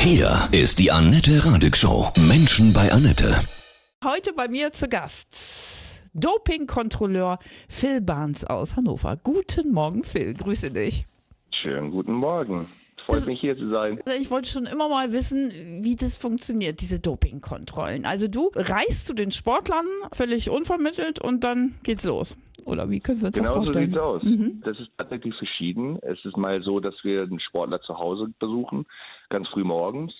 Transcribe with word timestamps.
Hier 0.00 0.48
ist 0.52 0.78
die 0.78 0.90
Annette 0.90 1.44
Radig 1.44 1.76
Show. 1.76 2.06
Menschen 2.28 2.72
bei 2.72 2.90
Annette. 2.92 3.34
Heute 4.04 4.32
bei 4.32 4.48
mir 4.48 4.72
zu 4.72 4.88
Gast 4.88 6.02
Dopingkontrolleur 6.14 7.38
Phil 7.68 8.00
Barnes 8.00 8.44
aus 8.44 8.76
Hannover. 8.76 9.16
Guten 9.22 9.72
Morgen, 9.72 10.02
Phil. 10.02 10.34
Grüße 10.34 10.70
dich. 10.70 11.04
Schönen 11.62 11.90
guten 11.90 12.14
Morgen. 12.14 12.66
Freut 13.06 13.18
Das- 13.18 13.26
mich 13.26 13.40
hier 13.40 13.56
zu 13.56 13.70
sein. 13.70 14.00
Ich 14.18 14.30
wollte 14.30 14.48
schon 14.48 14.66
immer 14.66 14.88
mal 14.88 15.12
wissen, 15.12 15.52
wie 15.82 15.96
das 15.96 16.16
funktioniert, 16.16 16.80
diese 16.80 16.98
Dopingkontrollen. 17.00 18.04
Also 18.06 18.26
du 18.28 18.50
reist 18.54 19.06
zu 19.06 19.14
den 19.14 19.30
Sportlern 19.30 19.86
völlig 20.12 20.50
unvermittelt 20.50 21.20
und 21.20 21.44
dann 21.44 21.74
geht's 21.82 22.04
los. 22.04 22.36
Oder 22.64 22.90
wie 22.90 23.00
können 23.00 23.20
wir 23.20 23.28
uns 23.28 23.36
das 23.36 23.42
Genau 23.48 23.54
so 23.60 23.64
vorstellen? 23.64 23.86
sieht's 23.90 23.98
aus. 24.00 24.22
Mhm. 24.22 24.62
Das 24.64 24.78
ist 24.78 24.88
tatsächlich 24.98 25.34
verschieden. 25.36 25.98
Es 26.02 26.18
ist 26.24 26.36
mal 26.36 26.62
so, 26.62 26.78
dass 26.80 26.94
wir 27.02 27.22
einen 27.22 27.40
Sportler 27.40 27.80
zu 27.82 27.96
Hause 27.98 28.28
besuchen, 28.38 28.86
ganz 29.30 29.48
früh 29.48 29.64
morgens, 29.64 30.14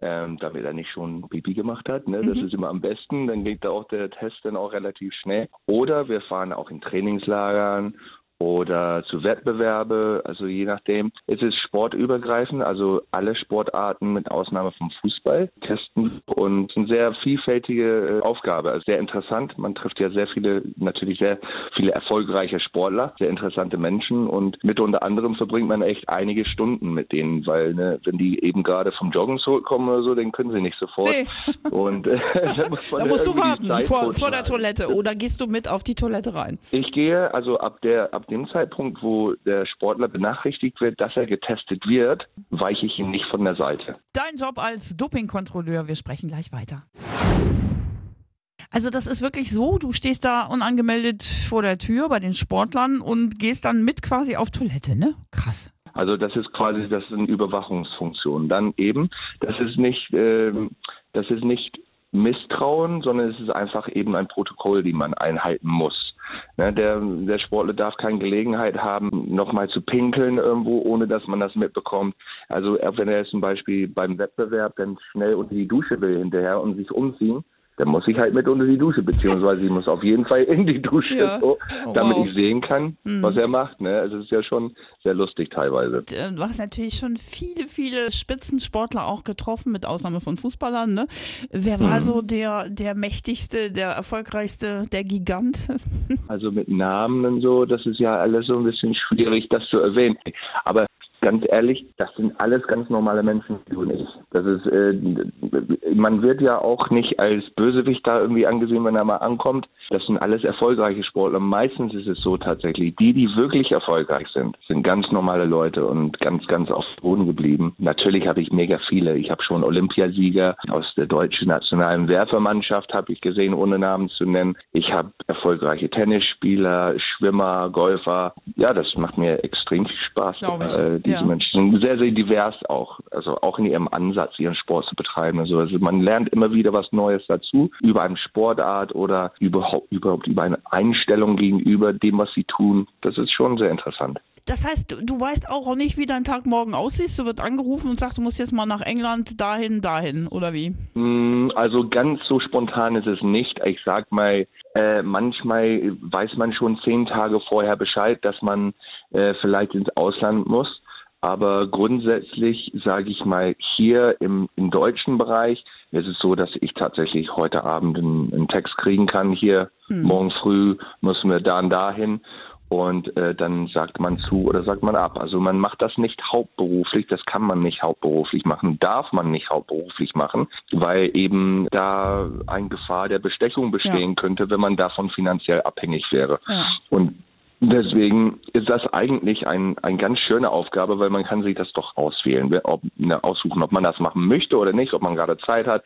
ähm, 0.00 0.38
damit 0.38 0.64
er 0.64 0.72
nicht 0.72 0.90
schon 0.90 1.28
Pipi 1.28 1.54
gemacht 1.54 1.88
hat. 1.88 2.08
Ne? 2.08 2.24
Das 2.24 2.36
Mhm. 2.36 2.46
ist 2.46 2.54
immer 2.54 2.68
am 2.68 2.80
besten. 2.80 3.26
Dann 3.26 3.44
geht 3.44 3.64
da 3.64 3.70
auch 3.70 3.86
der 3.88 4.10
Test 4.10 4.38
dann 4.44 4.56
auch 4.56 4.72
relativ 4.72 5.12
schnell. 5.14 5.48
Oder 5.66 6.08
wir 6.08 6.20
fahren 6.22 6.52
auch 6.52 6.70
in 6.70 6.80
Trainingslagern 6.80 7.94
oder 8.44 9.02
zu 9.08 9.24
Wettbewerbe, 9.24 10.22
also 10.24 10.46
je 10.46 10.66
nachdem. 10.66 11.10
Es 11.26 11.40
ist 11.40 11.58
sportübergreifend, 11.58 12.62
also 12.62 13.00
alle 13.10 13.34
Sportarten 13.34 14.12
mit 14.12 14.30
Ausnahme 14.30 14.72
vom 14.72 14.90
Fußball 15.00 15.50
testen 15.62 16.20
und 16.26 16.70
es 16.70 16.70
ist 16.70 16.76
eine 16.76 16.86
sehr 16.88 17.14
vielfältige 17.22 18.18
äh, 18.18 18.20
Aufgabe, 18.20 18.72
also 18.72 18.84
sehr 18.86 18.98
interessant. 18.98 19.56
Man 19.56 19.74
trifft 19.74 19.98
ja 19.98 20.10
sehr 20.10 20.26
viele, 20.26 20.62
natürlich 20.76 21.18
sehr 21.18 21.38
viele 21.74 21.92
erfolgreiche 21.92 22.60
Sportler, 22.60 23.14
sehr 23.18 23.30
interessante 23.30 23.78
Menschen 23.78 24.26
und 24.26 24.62
mit 24.62 24.78
unter 24.78 25.02
anderem 25.02 25.36
verbringt 25.36 25.68
man 25.68 25.80
echt 25.80 26.08
einige 26.10 26.44
Stunden 26.44 26.92
mit 26.92 27.12
denen, 27.12 27.46
weil 27.46 27.72
ne, 27.72 27.98
wenn 28.04 28.18
die 28.18 28.44
eben 28.44 28.62
gerade 28.62 28.92
vom 28.92 29.10
Joggen 29.10 29.38
zurückkommen 29.38 29.88
oder 29.88 30.02
so, 30.02 30.14
dann 30.14 30.32
können 30.32 30.52
sie 30.52 30.60
nicht 30.60 30.78
sofort. 30.78 31.08
Nee. 31.08 31.26
Und 31.70 32.06
äh, 32.06 32.18
da 32.56 32.68
muss, 32.68 32.90
Da 32.98 33.04
musst 33.06 33.26
du 33.26 33.36
warten 33.36 33.68
vor, 33.80 34.12
vor 34.12 34.30
der. 34.30 34.44
Toilette 34.44 34.88
oder 34.94 35.14
gehst 35.14 35.40
du 35.40 35.46
mit 35.46 35.68
auf 35.68 35.82
die 35.82 35.94
Toilette 35.94 36.34
rein? 36.34 36.58
Ich 36.70 36.92
gehe 36.92 37.32
also 37.32 37.58
ab 37.58 37.80
der 37.80 38.12
ab 38.12 38.26
dem 38.26 38.33
Zeitpunkt, 38.48 39.02
wo 39.02 39.34
der 39.46 39.66
Sportler 39.66 40.08
benachrichtigt 40.08 40.80
wird, 40.80 41.00
dass 41.00 41.16
er 41.16 41.26
getestet 41.26 41.86
wird, 41.86 42.28
weiche 42.50 42.86
ich 42.86 42.98
ihm 42.98 43.10
nicht 43.10 43.26
von 43.26 43.44
der 43.44 43.54
Seite. 43.54 43.96
Dein 44.12 44.36
Job 44.36 44.58
als 44.58 44.96
Dopingkontrolleur, 44.96 45.88
wir 45.88 45.96
sprechen 45.96 46.28
gleich 46.28 46.52
weiter. 46.52 46.82
Also 48.70 48.90
das 48.90 49.06
ist 49.06 49.22
wirklich 49.22 49.52
so, 49.52 49.78
du 49.78 49.92
stehst 49.92 50.24
da 50.24 50.46
unangemeldet 50.46 51.22
vor 51.22 51.62
der 51.62 51.78
Tür 51.78 52.08
bei 52.08 52.18
den 52.18 52.32
Sportlern 52.32 53.00
und 53.00 53.38
gehst 53.38 53.64
dann 53.64 53.84
mit 53.84 54.02
quasi 54.02 54.34
auf 54.36 54.50
Toilette, 54.50 54.96
ne? 54.96 55.14
Krass. 55.30 55.72
Also 55.92 56.16
das 56.16 56.34
ist 56.34 56.52
quasi 56.52 56.88
das 56.88 57.04
sind 57.08 57.28
Überwachungsfunktionen. 57.28 58.48
Dann 58.48 58.74
eben, 58.76 59.10
das 59.38 59.54
ist 59.60 59.78
nicht 59.78 60.12
ähm, 60.12 60.70
das 61.12 61.30
ist 61.30 61.44
nicht 61.44 61.78
Misstrauen, 62.10 63.02
sondern 63.02 63.30
es 63.30 63.40
ist 63.40 63.50
einfach 63.50 63.88
eben 63.88 64.16
ein 64.16 64.28
Protokoll, 64.28 64.82
die 64.82 64.92
man 64.92 65.14
einhalten 65.14 65.68
muss. 65.68 66.13
Ne, 66.56 66.72
der, 66.72 67.00
der 67.00 67.38
Sportler 67.38 67.74
darf 67.74 67.96
keine 67.96 68.18
Gelegenheit 68.18 68.76
haben, 68.76 69.34
nochmal 69.34 69.68
zu 69.68 69.80
pinkeln 69.80 70.38
irgendwo, 70.38 70.80
ohne 70.82 71.08
dass 71.08 71.26
man 71.26 71.40
das 71.40 71.54
mitbekommt. 71.54 72.14
Also 72.48 72.78
wenn 72.80 73.08
er 73.08 73.24
zum 73.26 73.40
Beispiel 73.40 73.88
beim 73.88 74.18
Wettbewerb 74.18 74.76
dann 74.76 74.98
schnell 75.10 75.34
unter 75.34 75.54
die 75.54 75.68
Dusche 75.68 76.00
will 76.00 76.18
hinterher 76.18 76.60
und 76.60 76.76
sich 76.76 76.90
umziehen, 76.90 77.44
dann 77.76 77.88
muss 77.88 78.06
ich 78.06 78.16
halt 78.18 78.34
mit 78.34 78.46
unter 78.48 78.66
die 78.66 78.78
Dusche, 78.78 79.02
beziehungsweise 79.02 79.64
ich 79.64 79.70
muss 79.70 79.88
auf 79.88 80.02
jeden 80.04 80.24
Fall 80.26 80.42
in 80.44 80.66
die 80.66 80.80
Dusche, 80.80 81.14
Ja. 81.16 81.40
so, 81.40 81.58
Oh, 81.86 81.92
damit 81.92 82.16
wow. 82.16 82.26
ich 82.26 82.34
sehen 82.34 82.60
kann, 82.60 82.96
was 83.04 83.36
er 83.36 83.48
macht. 83.48 83.80
Ne? 83.80 83.98
Also 84.00 84.18
es 84.18 84.24
ist 84.24 84.30
ja 84.30 84.42
schon 84.42 84.74
sehr 85.02 85.14
lustig 85.14 85.50
teilweise. 85.50 86.04
Äh, 86.12 86.32
Du 86.32 86.42
hast 86.42 86.58
natürlich 86.58 86.94
schon 86.94 87.16
viele, 87.16 87.66
viele 87.66 88.10
Spitzensportler 88.10 89.06
auch 89.06 89.24
getroffen, 89.24 89.72
mit 89.72 89.86
Ausnahme 89.86 90.20
von 90.20 90.36
Fußballern. 90.36 90.94
Ne? 90.94 91.06
Wer 91.50 91.80
war 91.80 92.00
so 92.02 92.22
der, 92.22 92.68
der 92.68 92.94
mächtigste, 92.94 93.70
der 93.72 93.88
erfolgreichste, 93.90 94.86
der 94.92 95.04
Gigant? 95.04 95.68
Also 96.28 96.50
mit 96.50 96.68
Namen 96.68 97.24
und 97.26 97.40
so, 97.42 97.64
das 97.64 97.84
ist 97.86 97.98
ja 98.00 98.16
alles 98.16 98.46
so 98.46 98.56
ein 98.56 98.64
bisschen 98.64 98.94
schwierig, 98.94 99.48
das 99.50 99.62
zu 99.68 99.78
erwähnen. 99.78 100.16
Aber 100.64 100.86
ganz 101.24 101.44
ehrlich, 101.48 101.86
das 101.96 102.14
sind 102.16 102.38
alles 102.38 102.62
ganz 102.66 102.90
normale 102.90 103.22
Menschen, 103.22 103.58
wie 103.66 103.74
du 103.74 103.80
und 103.80 103.90
ich. 103.92 104.06
Das 104.30 104.44
ist, 104.44 104.66
äh, 104.66 104.92
man 105.94 106.22
wird 106.22 106.42
ja 106.42 106.58
auch 106.58 106.90
nicht 106.90 107.18
als 107.18 107.48
Bösewicht 107.56 108.06
da 108.06 108.20
irgendwie 108.20 108.46
angesehen, 108.46 108.84
wenn 108.84 108.94
er 108.94 109.04
mal 109.04 109.16
ankommt. 109.16 109.66
Das 109.90 110.04
sind 110.04 110.18
alles 110.18 110.44
erfolgreiche 110.44 111.02
Sportler. 111.02 111.40
Meistens 111.40 111.94
ist 111.94 112.06
es 112.06 112.18
so 112.20 112.36
tatsächlich, 112.36 112.94
die, 112.96 113.14
die 113.14 113.28
wirklich 113.36 113.72
erfolgreich 113.72 114.28
sind, 114.34 114.56
sind 114.68 114.82
ganz 114.82 115.10
normale 115.10 115.46
Leute 115.46 115.86
und 115.86 116.20
ganz, 116.20 116.46
ganz 116.46 116.70
auf 116.70 116.84
Boden 117.00 117.26
geblieben. 117.26 117.74
Natürlich 117.78 118.26
habe 118.26 118.42
ich 118.42 118.52
mega 118.52 118.78
viele. 118.88 119.16
Ich 119.16 119.30
habe 119.30 119.42
schon 119.42 119.64
Olympiasieger 119.64 120.56
aus 120.68 120.92
der 120.96 121.06
deutschen 121.06 121.48
nationalen 121.48 122.08
Werfermannschaft 122.08 122.92
habe 122.92 123.12
ich 123.12 123.20
gesehen, 123.20 123.54
ohne 123.54 123.78
Namen 123.78 124.10
zu 124.10 124.24
nennen. 124.24 124.56
Ich 124.72 124.92
habe 124.92 125.12
erfolgreiche 125.26 125.88
Tennisspieler, 125.88 126.94
Schwimmer, 126.98 127.70
Golfer. 127.70 128.34
Ja, 128.56 128.74
das 128.74 128.94
macht 128.96 129.16
mir 129.16 129.42
extrem 129.42 129.86
viel 129.86 129.96
Spaß. 130.10 130.38
Glaub 130.38 130.62
ich. 130.62 130.78
Äh, 130.78 130.98
diese 130.98 131.13
Ja. 131.14 131.22
Menschen 131.22 131.70
sind 131.70 131.84
sehr, 131.84 131.98
sehr 131.98 132.10
divers 132.10 132.54
auch. 132.68 133.00
Also 133.10 133.36
auch 133.40 133.58
in 133.58 133.66
ihrem 133.66 133.88
Ansatz, 133.88 134.38
ihren 134.38 134.54
Sport 134.54 134.86
zu 134.86 134.96
betreiben. 134.96 135.38
Also, 135.38 135.58
also 135.58 135.78
man 135.78 136.00
lernt 136.00 136.28
immer 136.30 136.52
wieder 136.52 136.72
was 136.72 136.90
Neues 136.92 137.22
dazu 137.28 137.70
über 137.80 138.02
eine 138.02 138.16
Sportart 138.16 138.94
oder 138.94 139.32
überhaupt, 139.40 139.90
überhaupt 139.92 140.26
über 140.26 140.42
eine 140.42 140.58
Einstellung 140.70 141.36
gegenüber 141.36 141.92
dem, 141.92 142.18
was 142.18 142.32
sie 142.34 142.44
tun. 142.44 142.86
Das 143.02 143.16
ist 143.18 143.32
schon 143.32 143.58
sehr 143.58 143.70
interessant. 143.70 144.20
Das 144.46 144.66
heißt, 144.66 144.92
du, 144.92 145.04
du 145.04 145.18
weißt 145.18 145.48
auch 145.48 145.74
nicht, 145.74 145.96
wie 145.96 146.04
dein 146.04 146.22
Tag 146.22 146.44
morgen 146.44 146.74
aussieht. 146.74 147.18
Du 147.18 147.24
wird 147.24 147.40
angerufen 147.40 147.88
und 147.90 147.98
sagst, 147.98 148.18
du 148.18 148.22
musst 148.22 148.38
jetzt 148.38 148.52
mal 148.52 148.66
nach 148.66 148.82
England, 148.82 149.40
dahin, 149.40 149.80
dahin, 149.80 150.26
oder 150.26 150.52
wie? 150.52 150.74
Mm, 150.92 151.50
Also 151.54 151.88
ganz 151.88 152.20
so 152.28 152.40
spontan 152.40 152.96
ist 152.96 153.06
es 153.06 153.22
nicht. 153.22 153.58
Ich 153.64 153.78
sag 153.86 154.12
mal, 154.12 154.46
äh, 154.74 155.02
manchmal 155.02 155.96
weiß 156.00 156.36
man 156.36 156.52
schon 156.52 156.78
zehn 156.84 157.06
Tage 157.06 157.40
vorher 157.40 157.76
Bescheid, 157.76 158.22
dass 158.22 158.40
man 158.42 158.74
äh, 159.12 159.32
vielleicht 159.40 159.74
ins 159.74 159.88
Ausland 159.96 160.46
muss. 160.46 160.82
Aber 161.24 161.66
grundsätzlich 161.68 162.70
sage 162.84 163.08
ich 163.08 163.24
mal, 163.24 163.56
hier 163.76 164.14
im, 164.20 164.50
im 164.56 164.70
deutschen 164.70 165.16
Bereich 165.16 165.64
ist 165.90 166.06
es 166.06 166.18
so, 166.18 166.34
dass 166.34 166.50
ich 166.60 166.74
tatsächlich 166.74 167.34
heute 167.34 167.64
Abend 167.64 167.96
einen, 167.96 168.30
einen 168.34 168.48
Text 168.48 168.76
kriegen 168.76 169.06
kann. 169.06 169.32
Hier 169.32 169.70
morgen 169.88 170.30
früh 170.30 170.76
müssen 171.00 171.30
wir 171.30 171.40
da 171.40 171.60
und 171.60 171.70
dahin. 171.70 172.20
Und 172.68 173.16
äh, 173.16 173.34
dann 173.34 173.68
sagt 173.68 174.00
man 174.00 174.18
zu 174.18 174.44
oder 174.44 174.64
sagt 174.64 174.82
man 174.82 174.96
ab. 174.96 175.18
Also 175.18 175.40
man 175.40 175.58
macht 175.58 175.80
das 175.80 175.96
nicht 175.96 176.20
hauptberuflich, 176.30 177.06
das 177.06 177.24
kann 177.24 177.42
man 177.42 177.62
nicht 177.62 177.82
hauptberuflich 177.82 178.44
machen, 178.44 178.78
darf 178.78 179.10
man 179.12 179.30
nicht 179.30 179.48
hauptberuflich 179.48 180.14
machen, 180.14 180.48
weil 180.72 181.10
eben 181.16 181.68
da 181.70 182.28
eine 182.46 182.68
Gefahr 182.68 183.08
der 183.08 183.18
Bestechung 183.18 183.70
bestehen 183.70 184.14
könnte, 184.14 184.50
wenn 184.50 184.60
man 184.60 184.76
davon 184.76 185.08
finanziell 185.08 185.62
abhängig 185.62 186.04
wäre. 186.10 186.38
Ja. 186.48 186.66
Und 186.90 187.23
Deswegen 187.70 188.40
ist 188.52 188.68
das 188.68 188.86
eigentlich 188.92 189.46
ein, 189.46 189.78
eine 189.78 189.96
ganz 189.96 190.18
schöne 190.18 190.50
Aufgabe, 190.50 190.98
weil 190.98 191.08
man 191.08 191.24
kann 191.24 191.42
sich 191.42 191.56
das 191.56 191.72
doch 191.72 191.96
auswählen, 191.96 192.52
ob, 192.64 192.82
ne, 192.96 193.22
aussuchen, 193.24 193.62
ob 193.62 193.72
man 193.72 193.82
das 193.82 193.98
machen 194.00 194.26
möchte 194.26 194.58
oder 194.58 194.72
nicht, 194.72 194.92
ob 194.92 195.02
man 195.02 195.14
gerade 195.14 195.38
Zeit 195.38 195.66
hat. 195.66 195.82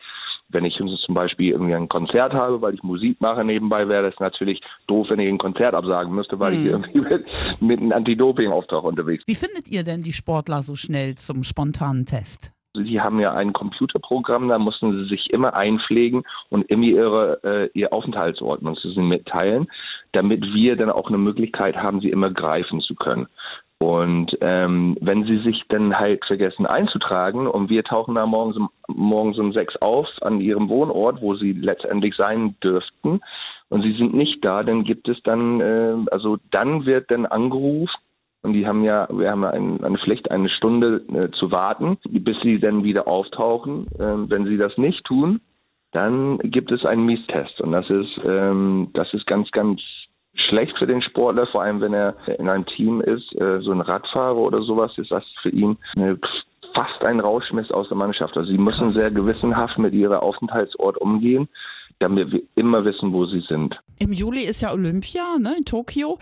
Wenn 0.49 0.65
ich 0.65 0.75
zum 0.75 1.15
Beispiel 1.15 1.51
irgendwie 1.51 1.75
ein 1.75 1.87
Konzert 1.87 2.33
habe, 2.33 2.61
weil 2.61 2.73
ich 2.73 2.83
Musik 2.83 3.21
mache 3.21 3.45
nebenbei, 3.45 3.87
wäre 3.87 4.09
das 4.09 4.19
natürlich 4.19 4.61
doof, 4.87 5.07
wenn 5.09 5.19
ich 5.19 5.29
ein 5.29 5.37
Konzert 5.37 5.73
absagen 5.73 6.13
müsste, 6.13 6.39
weil 6.39 6.53
ich 6.53 6.65
irgendwie 6.65 6.99
mit, 7.01 7.25
mit 7.61 7.79
einem 7.79 7.91
Anti-Doping-Auftrag 7.93 8.83
unterwegs 8.83 9.23
Wie 9.27 9.35
findet 9.35 9.69
ihr 9.69 9.83
denn 9.83 10.01
die 10.01 10.13
Sportler 10.13 10.61
so 10.61 10.75
schnell 10.75 11.15
zum 11.15 11.43
spontanen 11.43 12.05
Test? 12.05 12.51
Sie 12.75 13.01
haben 13.01 13.19
ja 13.19 13.33
ein 13.33 13.51
Computerprogramm, 13.51 14.47
da 14.47 14.59
mussten 14.59 14.91
Sie 14.91 15.09
sich 15.09 15.31
immer 15.31 15.55
einpflegen 15.55 16.23
und 16.49 16.69
immer 16.69 16.83
Ihre, 16.83 17.43
äh, 17.43 17.69
Ihr 17.73 17.91
Aufenthaltsort 17.91 18.61
Sie 18.81 19.01
mitteilen, 19.01 19.67
damit 20.11 20.53
wir 20.53 20.75
dann 20.75 20.89
auch 20.89 21.07
eine 21.07 21.17
Möglichkeit 21.17 21.77
haben, 21.77 22.01
Sie 22.01 22.09
immer 22.09 22.31
greifen 22.31 22.81
zu 22.81 22.95
können. 22.95 23.27
Und 23.81 24.37
ähm, 24.41 24.97
wenn 24.99 25.23
Sie 25.23 25.37
sich 25.37 25.63
dann 25.69 25.97
halt 25.97 26.25
vergessen 26.25 26.65
einzutragen 26.65 27.47
und 27.47 27.69
wir 27.69 27.83
tauchen 27.83 28.15
da 28.15 28.25
morgens 28.25 28.57
um, 28.57 28.69
morgens 28.87 29.37
um 29.39 29.53
sechs 29.53 29.77
auf 29.77 30.07
an 30.21 30.41
Ihrem 30.41 30.67
Wohnort, 30.67 31.21
wo 31.21 31.35
Sie 31.35 31.53
letztendlich 31.53 32.15
sein 32.15 32.55
dürften, 32.63 33.21
und 33.69 33.83
Sie 33.83 33.93
sind 33.93 34.15
nicht 34.15 34.43
da, 34.43 34.63
dann 34.63 34.83
gibt 34.83 35.07
es 35.07 35.21
dann, 35.23 35.61
äh, 35.61 35.95
also 36.11 36.37
dann 36.51 36.85
wird 36.85 37.11
dann 37.11 37.25
angerufen 37.25 37.93
und 38.41 38.53
die 38.53 38.65
haben 38.65 38.83
ja, 38.83 39.07
wir 39.11 39.31
haben 39.31 39.43
ja 39.43 39.49
ein, 39.49 39.83
eine 39.83 39.97
Pflicht, 39.97 40.31
eine 40.31 40.49
Stunde 40.49 41.03
äh, 41.13 41.31
zu 41.31 41.51
warten, 41.51 41.97
bis 42.09 42.39
sie 42.41 42.59
dann 42.59 42.83
wieder 42.83 43.07
auftauchen. 43.07 43.87
Ähm, 43.99 44.29
wenn 44.29 44.45
sie 44.45 44.57
das 44.57 44.77
nicht 44.77 45.03
tun, 45.03 45.41
dann 45.91 46.37
gibt 46.39 46.71
es 46.71 46.85
einen 46.85 47.05
Miestest. 47.05 47.59
Und 47.59 47.71
das 47.73 47.89
ist, 47.89 48.19
ähm, 48.23 48.89
das 48.93 49.13
ist 49.13 49.27
ganz, 49.27 49.51
ganz 49.51 49.81
schlecht 50.49 50.77
für 50.77 50.87
den 50.87 51.01
Sportler, 51.01 51.47
vor 51.47 51.61
allem 51.61 51.79
wenn 51.81 51.93
er 51.93 52.15
in 52.37 52.49
einem 52.49 52.65
Team 52.65 53.01
ist, 53.01 53.33
äh, 53.39 53.61
so 53.61 53.71
ein 53.71 53.81
Radfahrer 53.81 54.37
oder 54.37 54.61
sowas, 54.63 54.91
ist 54.97 55.11
das 55.11 55.23
für 55.41 55.49
ihn 55.49 55.77
eine, 55.95 56.19
fast 56.73 57.03
ein 57.03 57.19
Rauschmiss 57.19 57.71
aus 57.71 57.87
der 57.87 57.97
Mannschaft. 57.97 58.35
Also 58.37 58.51
sie 58.51 58.57
müssen 58.57 58.83
Krass. 58.83 58.93
sehr 58.95 59.11
gewissenhaft 59.11 59.77
mit 59.77 59.93
ihrem 59.93 60.19
Aufenthaltsort 60.19 60.97
umgehen. 60.97 61.47
damit 62.01 62.31
wir 62.31 62.41
immer 62.55 62.85
wissen, 62.85 63.11
wo 63.11 63.25
sie 63.25 63.41
sind. 63.41 63.77
Im 63.99 64.13
Juli 64.13 64.45
ist 64.45 64.61
ja 64.61 64.71
Olympia 64.71 65.37
ne, 65.37 65.55
in 65.57 65.65
Tokio. 65.65 66.17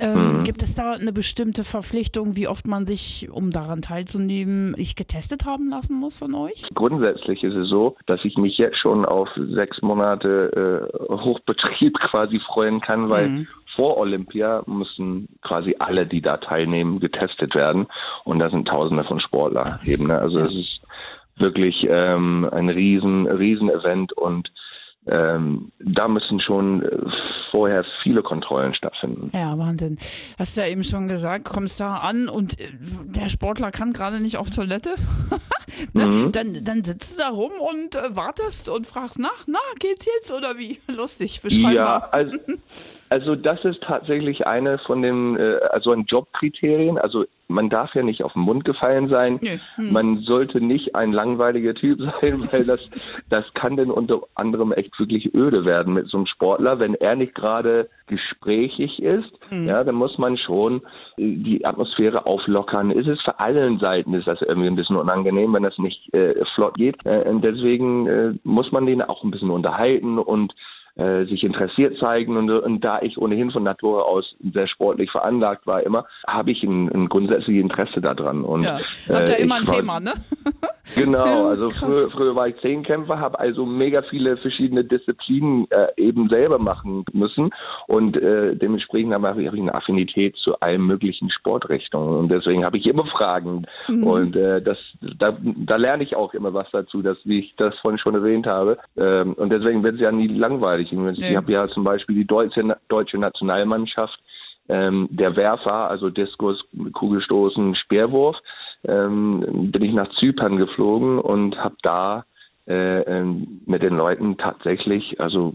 Ähm, 0.00 0.38
mhm. 0.38 0.42
Gibt 0.42 0.60
es 0.64 0.74
da 0.74 0.94
eine 0.94 1.12
bestimmte 1.12 1.62
Verpflichtung, 1.62 2.34
wie 2.34 2.48
oft 2.48 2.66
man 2.66 2.84
sich, 2.84 3.28
um 3.30 3.52
daran 3.52 3.80
teilzunehmen, 3.80 4.74
sich 4.74 4.96
getestet 4.96 5.46
haben 5.46 5.70
lassen 5.70 5.94
muss 5.94 6.18
von 6.18 6.34
euch? 6.34 6.64
Grundsätzlich 6.74 7.44
ist 7.44 7.54
es 7.54 7.68
so, 7.68 7.94
dass 8.06 8.24
ich 8.24 8.36
mich 8.38 8.58
jetzt 8.58 8.78
schon 8.78 9.04
auf 9.04 9.28
sechs 9.36 9.80
Monate 9.82 10.90
äh, 10.90 11.14
Hochbetrieb 11.14 11.96
quasi 12.00 12.40
freuen 12.40 12.80
kann, 12.80 13.08
weil 13.08 13.28
mhm 13.28 13.46
vor 13.80 13.96
Olympia 13.96 14.62
müssen 14.66 15.26
quasi 15.40 15.74
alle, 15.78 16.06
die 16.06 16.20
da 16.20 16.36
teilnehmen, 16.36 17.00
getestet 17.00 17.54
werden. 17.54 17.86
Und 18.24 18.38
da 18.38 18.50
sind 18.50 18.68
Tausende 18.68 19.04
von 19.04 19.20
Sportlern 19.20 19.78
eben. 19.86 20.08
Ne? 20.08 20.18
Also 20.18 20.40
es 20.40 20.52
ist 20.52 20.80
wirklich 21.36 21.86
ähm, 21.88 22.46
ein 22.52 22.68
riesen, 22.68 23.26
riesen 23.26 23.70
Event 23.70 24.12
und 24.12 24.52
ähm, 25.06 25.72
da 25.78 26.08
müssen 26.08 26.40
schon 26.40 26.82
vorher 27.50 27.84
viele 28.02 28.22
Kontrollen 28.22 28.74
stattfinden. 28.74 29.30
Ja, 29.34 29.58
Wahnsinn. 29.58 29.98
Hast 30.38 30.56
du 30.56 30.60
ja 30.62 30.68
eben 30.68 30.84
schon 30.84 31.08
gesagt, 31.08 31.44
kommst 31.44 31.80
da 31.80 31.96
an 31.96 32.28
und 32.28 32.60
äh, 32.60 32.64
der 33.04 33.28
Sportler 33.28 33.70
kann 33.70 33.92
gerade 33.92 34.20
nicht 34.20 34.36
auf 34.36 34.50
Toilette. 34.50 34.94
ne? 35.92 36.06
mhm. 36.06 36.32
dann, 36.32 36.64
dann 36.64 36.84
sitzt 36.84 37.18
du 37.18 37.22
da 37.22 37.28
rum 37.30 37.52
und 37.58 37.96
äh, 37.96 38.16
wartest 38.16 38.68
und 38.68 38.86
fragst 38.86 39.18
nach, 39.18 39.44
na, 39.46 39.58
geht's 39.78 40.06
jetzt 40.06 40.32
oder 40.32 40.58
wie? 40.58 40.78
Lustig, 40.92 41.40
beschreib 41.42 41.74
ja, 41.74 41.98
Also, 42.10 42.38
also 43.10 43.36
das 43.36 43.64
ist 43.64 43.82
tatsächlich 43.82 44.46
eine 44.46 44.78
von 44.78 45.02
den, 45.02 45.36
äh, 45.36 45.58
also 45.70 45.92
ein 45.92 46.04
Jobkriterien. 46.06 46.98
Also 46.98 47.24
man 47.50 47.68
darf 47.68 47.94
ja 47.94 48.02
nicht 48.02 48.22
auf 48.22 48.32
den 48.32 48.42
Mund 48.42 48.64
gefallen 48.64 49.08
sein. 49.08 49.38
Nee. 49.42 49.60
Hm. 49.74 49.92
Man 49.92 50.18
sollte 50.20 50.60
nicht 50.60 50.94
ein 50.94 51.12
langweiliger 51.12 51.74
Typ 51.74 51.98
sein, 52.20 52.40
weil 52.50 52.64
das, 52.64 52.88
das 53.28 53.52
kann 53.54 53.76
dann 53.76 53.90
unter 53.90 54.20
anderem 54.34 54.72
echt 54.72 54.98
wirklich 54.98 55.34
öde 55.34 55.64
werden 55.64 55.94
mit 55.94 56.08
so 56.08 56.18
einem 56.18 56.26
Sportler, 56.26 56.78
wenn 56.78 56.94
er 56.94 57.16
nicht 57.16 57.34
gerade 57.34 57.88
gesprächig 58.06 59.02
ist. 59.02 59.30
Hm. 59.48 59.66
Ja, 59.66 59.84
dann 59.84 59.96
muss 59.96 60.18
man 60.18 60.36
schon 60.36 60.82
die 61.18 61.64
Atmosphäre 61.64 62.26
auflockern. 62.26 62.90
Ist 62.90 63.08
es 63.08 63.20
für 63.22 63.38
allen 63.38 63.78
Seiten 63.78 64.14
ist 64.14 64.26
das 64.26 64.40
irgendwie 64.42 64.68
ein 64.68 64.76
bisschen 64.76 64.96
unangenehm, 64.96 65.52
wenn 65.52 65.62
das 65.62 65.78
nicht 65.78 66.12
äh, 66.14 66.44
flott 66.54 66.74
geht. 66.74 67.04
Äh, 67.04 67.24
deswegen 67.40 68.06
äh, 68.06 68.34
muss 68.44 68.72
man 68.72 68.86
den 68.86 69.02
auch 69.02 69.22
ein 69.24 69.30
bisschen 69.30 69.50
unterhalten 69.50 70.18
und 70.18 70.54
äh, 70.96 71.24
sich 71.24 71.44
interessiert 71.44 71.98
zeigen. 71.98 72.36
Und, 72.36 72.50
und, 72.50 72.80
da 72.84 73.00
ich 73.02 73.18
ohnehin 73.18 73.50
von 73.50 73.62
Natur 73.62 74.06
aus 74.06 74.34
sehr 74.54 74.66
sportlich 74.66 75.10
veranlagt 75.10 75.66
war 75.66 75.82
immer, 75.82 76.06
habe 76.26 76.50
ich 76.50 76.62
ein, 76.62 76.88
ein 76.90 77.08
grundsätzliches 77.08 77.62
Interesse 77.62 78.00
daran. 78.00 78.42
Und, 78.42 78.62
ja, 78.62 78.78
habt 79.08 79.28
ihr 79.28 79.38
äh, 79.38 79.42
immer 79.42 79.56
ein 79.56 79.64
Thema, 79.64 80.00
ne? 80.00 80.12
Genau, 80.96 81.46
also 81.46 81.70
früher, 81.70 82.10
früher, 82.10 82.34
war 82.34 82.48
ich 82.48 82.56
Zehnkämpfer, 82.60 83.18
habe 83.18 83.38
also 83.38 83.64
mega 83.64 84.02
viele 84.02 84.36
verschiedene 84.36 84.84
Disziplinen 84.84 85.70
äh, 85.70 85.86
eben 85.96 86.28
selber 86.28 86.58
machen 86.58 87.04
müssen 87.12 87.50
und 87.86 88.16
äh, 88.16 88.56
dementsprechend 88.56 89.14
habe 89.14 89.42
ich 89.42 89.48
eine 89.48 89.74
Affinität 89.74 90.36
zu 90.36 90.58
allen 90.60 90.82
möglichen 90.82 91.30
Sportrichtungen 91.30 92.18
und 92.18 92.28
deswegen 92.28 92.64
habe 92.64 92.78
ich 92.78 92.86
immer 92.86 93.06
Fragen 93.06 93.66
mhm. 93.88 94.04
und 94.04 94.36
das, 94.36 94.78
da, 95.18 95.36
da, 95.40 95.76
lerne 95.76 96.02
ich 96.02 96.16
auch 96.16 96.34
immer 96.34 96.52
was 96.54 96.66
dazu, 96.72 97.02
dass, 97.02 97.18
wie 97.24 97.40
ich 97.40 97.54
das 97.56 97.76
vorhin 97.78 97.98
schon 97.98 98.14
erwähnt 98.14 98.46
habe 98.46 98.78
ähm, 98.96 99.34
und 99.34 99.52
deswegen 99.52 99.82
wird 99.82 99.96
es 99.96 100.00
ja 100.00 100.10
nie 100.10 100.28
langweilig. 100.28 100.79
Ich, 100.80 100.92
nee. 100.92 101.36
habe 101.36 101.52
ja 101.52 101.68
zum 101.68 101.84
Beispiel 101.84 102.16
die 102.16 102.26
deutsche, 102.26 102.76
deutsche 102.88 103.18
Nationalmannschaft 103.18 104.18
ähm, 104.68 105.08
der 105.10 105.36
Werfer, 105.36 105.90
also 105.90 106.10
Diskus, 106.10 106.64
Kugelstoßen, 106.92 107.74
Speerwurf, 107.74 108.36
ähm, 108.84 109.70
bin 109.72 109.82
ich 109.82 109.92
nach 109.92 110.10
Zypern 110.16 110.56
geflogen 110.56 111.18
und 111.18 111.56
habe 111.58 111.76
da 111.82 112.24
äh, 112.68 113.00
ähm, 113.00 113.62
mit 113.66 113.82
den 113.82 113.96
Leuten 113.96 114.36
tatsächlich 114.36 115.20
also 115.20 115.54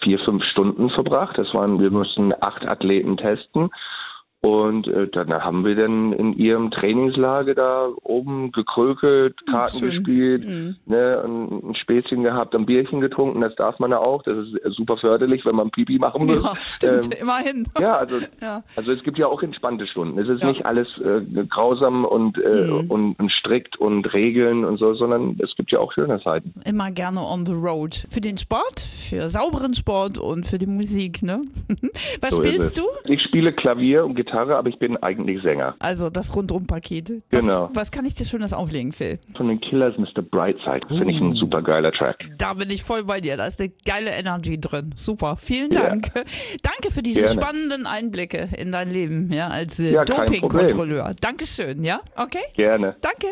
vier, 0.00 0.18
fünf 0.18 0.44
Stunden 0.44 0.90
verbracht. 0.90 1.38
Das 1.38 1.52
waren, 1.54 1.78
wir 1.80 1.90
mussten 1.90 2.32
acht 2.40 2.66
Athleten 2.66 3.16
testen 3.16 3.70
und 4.44 4.88
äh, 4.88 5.06
dann 5.06 5.32
haben 5.32 5.64
wir 5.64 5.76
dann 5.76 6.12
in 6.12 6.36
ihrem 6.36 6.72
Trainingslager 6.72 7.54
da 7.54 7.90
oben 8.02 8.50
gekrökelt, 8.50 9.36
Karten 9.48 9.78
Schön. 9.78 9.90
gespielt, 9.90 10.48
mhm. 10.48 10.76
ne, 10.84 11.22
ein, 11.24 11.76
Späßchen 11.76 12.24
gehabt, 12.24 12.52
ein 12.56 12.66
Bierchen 12.66 13.00
getrunken. 13.00 13.40
Das 13.40 13.54
darf 13.54 13.78
man 13.78 13.92
ja 13.92 13.98
auch. 13.98 14.24
Das 14.24 14.36
ist 14.36 14.74
super 14.76 14.96
förderlich, 14.96 15.44
wenn 15.44 15.54
man 15.54 15.70
Pipi 15.70 15.96
machen 16.00 16.26
muss. 16.26 16.42
Ja, 16.42 16.54
stimmt, 16.64 17.14
ähm, 17.14 17.22
immerhin. 17.22 17.68
Ja 17.78 17.92
also, 17.92 18.16
ja. 18.40 18.64
also 18.74 18.90
es 18.90 19.04
gibt 19.04 19.16
ja 19.16 19.28
auch 19.28 19.44
entspannte 19.44 19.86
Stunden. 19.86 20.18
Es 20.18 20.28
ist 20.28 20.42
ja. 20.42 20.48
nicht 20.48 20.66
alles 20.66 20.88
äh, 20.98 21.20
grausam 21.48 22.04
und, 22.04 22.36
äh, 22.38 22.64
mhm. 22.64 22.90
und, 22.90 23.20
und, 23.20 23.30
strikt 23.30 23.78
und 23.78 24.12
Regeln 24.12 24.64
und 24.64 24.78
so, 24.78 24.94
sondern 24.94 25.38
es 25.40 25.54
gibt 25.54 25.70
ja 25.70 25.78
auch 25.78 25.92
schöne 25.92 26.20
Zeiten. 26.20 26.52
Immer 26.64 26.90
gerne 26.90 27.20
on 27.20 27.46
the 27.46 27.52
road. 27.52 28.08
Für 28.10 28.20
den 28.20 28.38
Sport, 28.38 28.80
für 28.80 29.28
sauberen 29.28 29.74
Sport 29.74 30.18
und 30.18 30.48
für 30.48 30.58
die 30.58 30.66
Musik, 30.66 31.22
ne? 31.22 31.42
Was 32.20 32.34
so 32.34 32.42
spielst 32.42 32.76
du? 32.76 32.82
Ich 33.04 33.22
spiele 33.22 33.52
Klavier 33.52 34.04
und 34.04 34.16
Gitarre 34.16 34.31
Gitarre, 34.32 34.56
aber 34.56 34.68
ich 34.68 34.78
bin 34.78 34.96
eigentlich 34.98 35.42
Sänger. 35.42 35.74
Also 35.78 36.10
das 36.10 36.34
Rundum-Paket. 36.34 37.22
Genau. 37.30 37.70
Was 37.74 37.90
kann 37.90 38.04
ich 38.04 38.14
dir 38.14 38.24
Schönes 38.24 38.52
auflegen, 38.52 38.92
Phil? 38.92 39.18
Von 39.36 39.48
den 39.48 39.60
Killers 39.60 39.96
Mr. 39.98 40.22
Brightside. 40.22 40.86
Finde 40.88 41.10
ich 41.10 41.20
ein 41.20 41.34
super 41.34 41.62
geiler 41.62 41.92
Track. 41.92 42.18
Da 42.38 42.54
bin 42.54 42.70
ich 42.70 42.82
voll 42.82 43.04
bei 43.04 43.20
dir. 43.20 43.36
Da 43.36 43.46
ist 43.46 43.60
eine 43.60 43.70
geile 43.84 44.10
Energy 44.10 44.60
drin. 44.60 44.94
Super. 44.96 45.36
Vielen 45.36 45.70
Dank. 45.70 46.10
Ja. 46.14 46.22
Danke 46.62 46.90
für 46.90 47.02
diese 47.02 47.22
Gerne. 47.22 47.34
spannenden 47.34 47.86
Einblicke 47.86 48.48
in 48.56 48.72
dein 48.72 48.90
Leben 48.90 49.32
ja, 49.32 49.48
als 49.48 49.78
äh, 49.78 49.92
ja, 49.92 50.04
Doping-Kontrolleur. 50.04 51.12
Dankeschön, 51.20 51.84
ja? 51.84 52.00
Okay? 52.16 52.42
Gerne. 52.54 52.96
Danke. 53.00 53.26